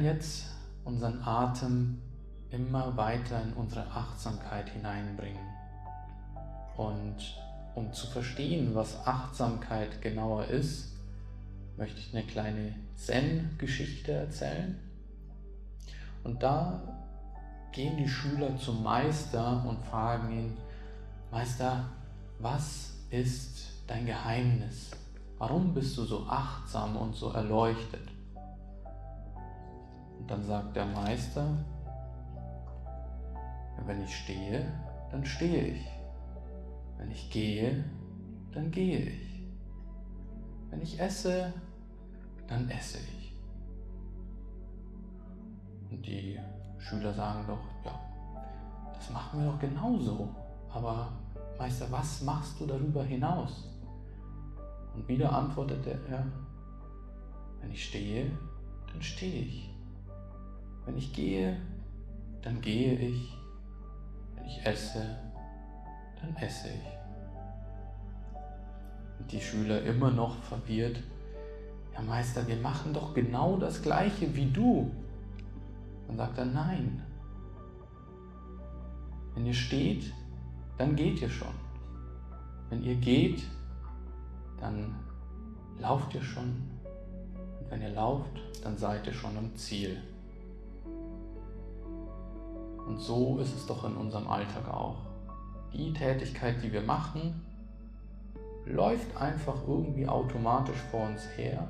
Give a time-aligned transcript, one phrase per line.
[0.00, 0.46] werden jetzt
[0.84, 2.00] unseren Atem
[2.50, 5.46] immer weiter in unsere Achtsamkeit hineinbringen.
[6.76, 7.16] Und
[7.74, 10.92] um zu verstehen, was Achtsamkeit genauer ist,
[11.76, 14.78] möchte ich eine kleine Zen-Geschichte erzählen.
[16.24, 16.80] Und da
[17.72, 20.56] gehen die Schüler zum Meister und fragen ihn,
[21.30, 21.84] Meister,
[22.38, 24.92] was ist dein Geheimnis?
[25.38, 28.08] Warum bist du so achtsam und so erleuchtet?
[30.30, 31.44] Dann sagt der Meister,
[33.84, 34.64] wenn ich stehe,
[35.10, 35.88] dann stehe ich.
[36.96, 37.84] Wenn ich gehe,
[38.52, 39.42] dann gehe ich.
[40.70, 41.52] Wenn ich esse,
[42.46, 43.34] dann esse ich.
[45.90, 46.38] Und die
[46.78, 47.98] Schüler sagen doch, ja,
[48.94, 50.28] das machen wir doch genauso.
[50.72, 51.10] Aber
[51.58, 53.68] Meister, was machst du darüber hinaus?
[54.94, 56.24] Und wieder antwortete er,
[57.60, 58.30] wenn ich stehe,
[58.92, 59.69] dann stehe ich.
[60.90, 61.56] Wenn ich gehe,
[62.42, 63.38] dann gehe ich.
[64.34, 65.20] Wenn ich esse,
[66.20, 66.88] dann esse ich.
[69.20, 71.00] Und die Schüler immer noch verwirrt,
[71.94, 74.90] ja Meister, wir machen doch genau das gleiche wie du.
[76.08, 77.00] Dann sagt er, nein.
[79.36, 80.12] Wenn ihr steht,
[80.76, 81.54] dann geht ihr schon.
[82.68, 83.44] Wenn ihr geht,
[84.58, 84.96] dann
[85.78, 86.68] lauft ihr schon.
[87.60, 90.02] Und wenn ihr lauft, dann seid ihr schon am Ziel.
[92.90, 94.96] Und so ist es doch in unserem Alltag auch.
[95.72, 97.40] Die Tätigkeit, die wir machen,
[98.66, 101.68] läuft einfach irgendwie automatisch vor uns her.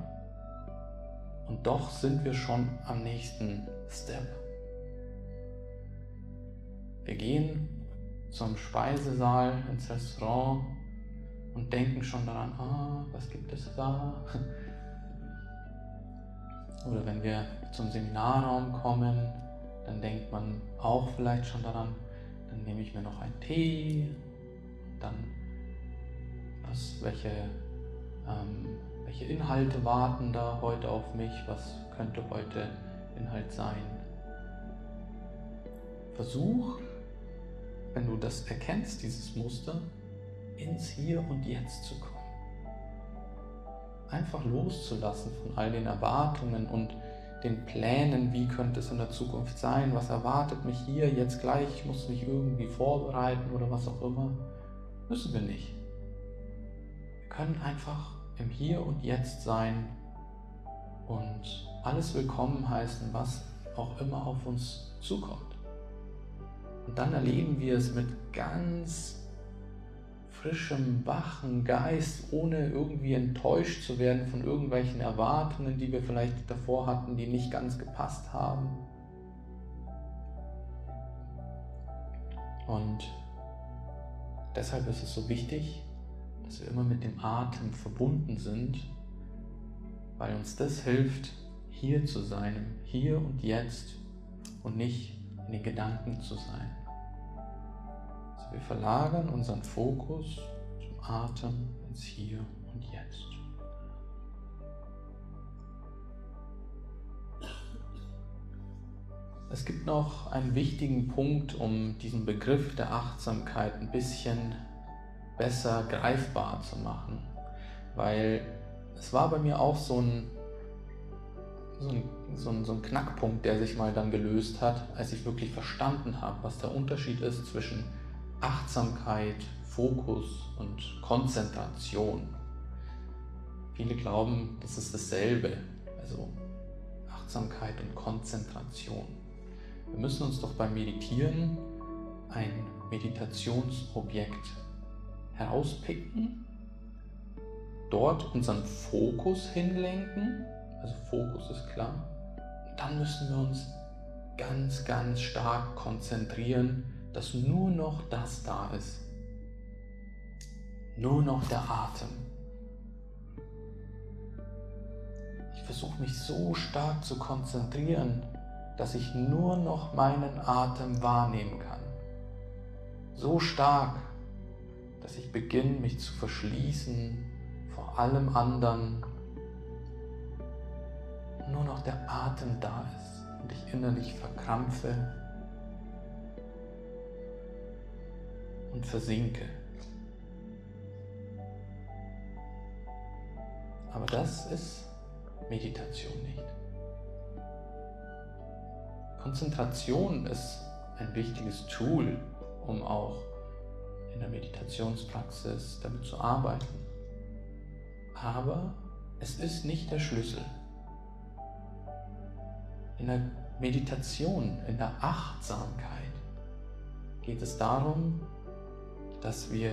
[1.46, 4.26] Und doch sind wir schon am nächsten Step.
[7.04, 7.68] Wir gehen
[8.30, 10.64] zum Speisesaal, ins Restaurant
[11.52, 14.24] und denken schon daran, ah, was gibt es da?
[16.90, 19.30] Oder wenn wir zum Seminarraum kommen,
[19.86, 21.94] dann denkt man auch vielleicht schon daran,
[22.48, 24.08] dann nehme ich mir noch einen Tee,
[25.00, 25.14] dann
[26.68, 27.30] was, welche,
[28.28, 32.68] ähm, welche Inhalte warten da heute auf mich, was könnte heute
[33.16, 33.82] Inhalt sein.
[36.14, 36.78] Versuch,
[37.94, 39.80] wenn du das erkennst, dieses Muster,
[40.56, 42.10] ins Hier und Jetzt zu kommen.
[44.10, 46.94] Einfach loszulassen von all den Erwartungen und
[47.42, 51.68] den Plänen, wie könnte es in der Zukunft sein, was erwartet mich hier jetzt gleich,
[51.74, 54.30] ich muss mich irgendwie vorbereiten oder was auch immer.
[55.08, 55.72] Müssen wir nicht.
[57.22, 59.88] Wir können einfach im Hier und Jetzt sein
[61.08, 63.44] und alles willkommen heißen, was
[63.76, 65.56] auch immer auf uns zukommt.
[66.86, 69.19] Und dann erleben wir es mit ganz
[70.40, 76.86] frischem, wachen Geist, ohne irgendwie enttäuscht zu werden von irgendwelchen Erwartungen, die wir vielleicht davor
[76.86, 78.68] hatten, die nicht ganz gepasst haben.
[82.66, 82.98] Und
[84.54, 85.82] deshalb ist es so wichtig,
[86.44, 88.78] dass wir immer mit dem Atem verbunden sind,
[90.18, 91.32] weil uns das hilft,
[91.70, 93.96] hier zu sein, hier und jetzt
[94.62, 96.70] und nicht in den Gedanken zu sein.
[98.52, 100.40] Wir verlagern unseren Fokus
[100.80, 103.26] zum Atem ins Hier und Jetzt.
[109.52, 114.54] Es gibt noch einen wichtigen Punkt, um diesen Begriff der Achtsamkeit ein bisschen
[115.38, 117.18] besser greifbar zu machen,
[117.96, 118.42] weil
[118.96, 120.30] es war bei mir auch so ein,
[121.80, 122.02] so ein,
[122.34, 126.20] so ein, so ein Knackpunkt, der sich mal dann gelöst hat, als ich wirklich verstanden
[126.20, 127.84] habe, was der Unterschied ist zwischen
[128.40, 130.24] Achtsamkeit, Fokus
[130.58, 132.26] und Konzentration.
[133.74, 135.56] Viele glauben, das ist dasselbe,
[136.00, 136.28] also
[137.10, 139.06] Achtsamkeit und Konzentration.
[139.90, 141.58] Wir müssen uns doch beim Meditieren
[142.30, 144.48] ein Meditationsobjekt
[145.34, 146.46] herauspicken,
[147.90, 150.44] dort unseren Fokus hinlenken,
[150.80, 151.94] also Fokus ist klar,
[152.70, 153.66] und dann müssen wir uns
[154.38, 159.00] ganz, ganz stark konzentrieren dass nur noch das da ist.
[160.96, 162.08] Nur noch der Atem.
[165.54, 168.22] Ich versuche mich so stark zu konzentrieren,
[168.76, 171.80] dass ich nur noch meinen Atem wahrnehmen kann.
[173.14, 173.96] So stark,
[175.02, 177.18] dass ich beginne, mich zu verschließen
[177.74, 179.04] vor allem anderen.
[181.50, 185.19] Nur noch der Atem da ist und ich innerlich verkrampfe
[188.80, 189.44] und versinke.
[193.92, 194.86] Aber das ist
[195.50, 196.42] Meditation nicht.
[199.22, 200.60] Konzentration ist
[200.98, 202.18] ein wichtiges Tool,
[202.66, 203.18] um auch
[204.14, 206.86] in der Meditationspraxis damit zu arbeiten.
[208.14, 208.72] Aber
[209.18, 210.42] es ist nicht der Schlüssel.
[212.98, 213.20] In der
[213.60, 216.14] Meditation, in der Achtsamkeit
[217.20, 218.20] geht es darum,
[219.20, 219.72] dass wir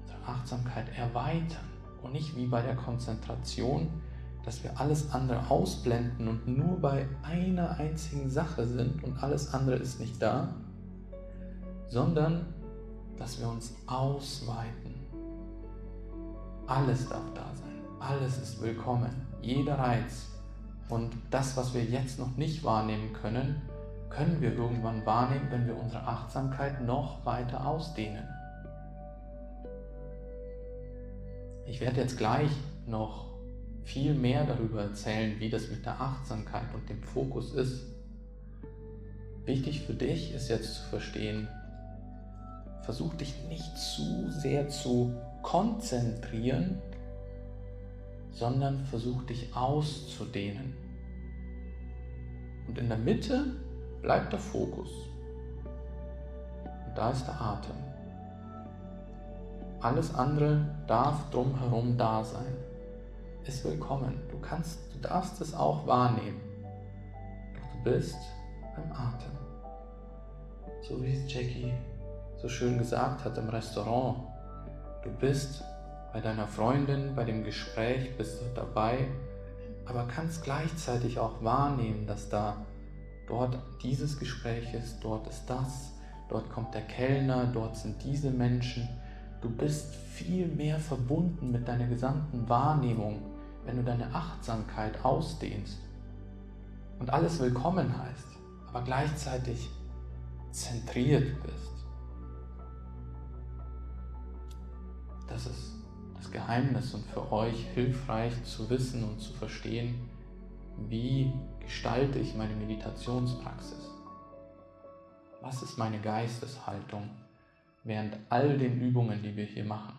[0.00, 1.68] unsere Achtsamkeit erweitern
[2.02, 3.88] und nicht wie bei der Konzentration,
[4.44, 9.76] dass wir alles andere ausblenden und nur bei einer einzigen Sache sind und alles andere
[9.76, 10.54] ist nicht da,
[11.88, 12.46] sondern
[13.18, 14.94] dass wir uns ausweiten.
[16.66, 19.10] Alles darf da sein, alles ist willkommen,
[19.42, 20.28] jeder Reiz.
[20.88, 23.62] Und das, was wir jetzt noch nicht wahrnehmen können,
[24.10, 28.26] können wir irgendwann wahrnehmen, wenn wir unsere Achtsamkeit noch weiter ausdehnen.
[31.66, 32.50] Ich werde jetzt gleich
[32.86, 33.26] noch
[33.84, 37.86] viel mehr darüber erzählen, wie das mit der Achtsamkeit und dem Fokus ist.
[39.44, 41.48] Wichtig für dich ist jetzt zu verstehen,
[42.82, 45.12] versuch dich nicht zu sehr zu
[45.42, 46.80] konzentrieren,
[48.32, 50.74] sondern versuch dich auszudehnen.
[52.68, 53.46] Und in der Mitte
[54.06, 54.88] bleibt der Fokus.
[56.86, 57.74] Und da ist der Atem.
[59.80, 62.54] Alles andere darf drumherum da sein.
[63.44, 64.20] Ist willkommen.
[64.30, 66.40] Du kannst, du darfst es auch wahrnehmen.
[67.56, 68.16] Doch du bist
[68.76, 69.32] beim Atem.
[70.82, 71.74] So wie es Jackie
[72.40, 74.18] so schön gesagt hat im Restaurant.
[75.02, 75.64] Du bist
[76.12, 79.08] bei deiner Freundin, bei dem Gespräch, bist du dabei,
[79.84, 82.58] aber kannst gleichzeitig auch wahrnehmen, dass da
[83.26, 85.92] dort dieses Gespräch ist, dort ist das,
[86.28, 88.88] dort kommt der Kellner, dort sind diese Menschen.
[89.40, 93.22] Du bist viel mehr verbunden mit deiner gesamten Wahrnehmung,
[93.64, 95.78] wenn du deine Achtsamkeit ausdehnst
[96.98, 98.26] und alles willkommen heißt,
[98.68, 99.68] aber gleichzeitig
[100.50, 101.72] zentriert bist.
[105.28, 105.72] Das ist
[106.16, 110.08] das Geheimnis und für euch hilfreich zu wissen und zu verstehen,
[110.88, 113.90] wie gestalte ich meine Meditationspraxis?
[115.40, 117.10] Was ist meine Geisteshaltung
[117.84, 119.95] während all den Übungen, die wir hier machen?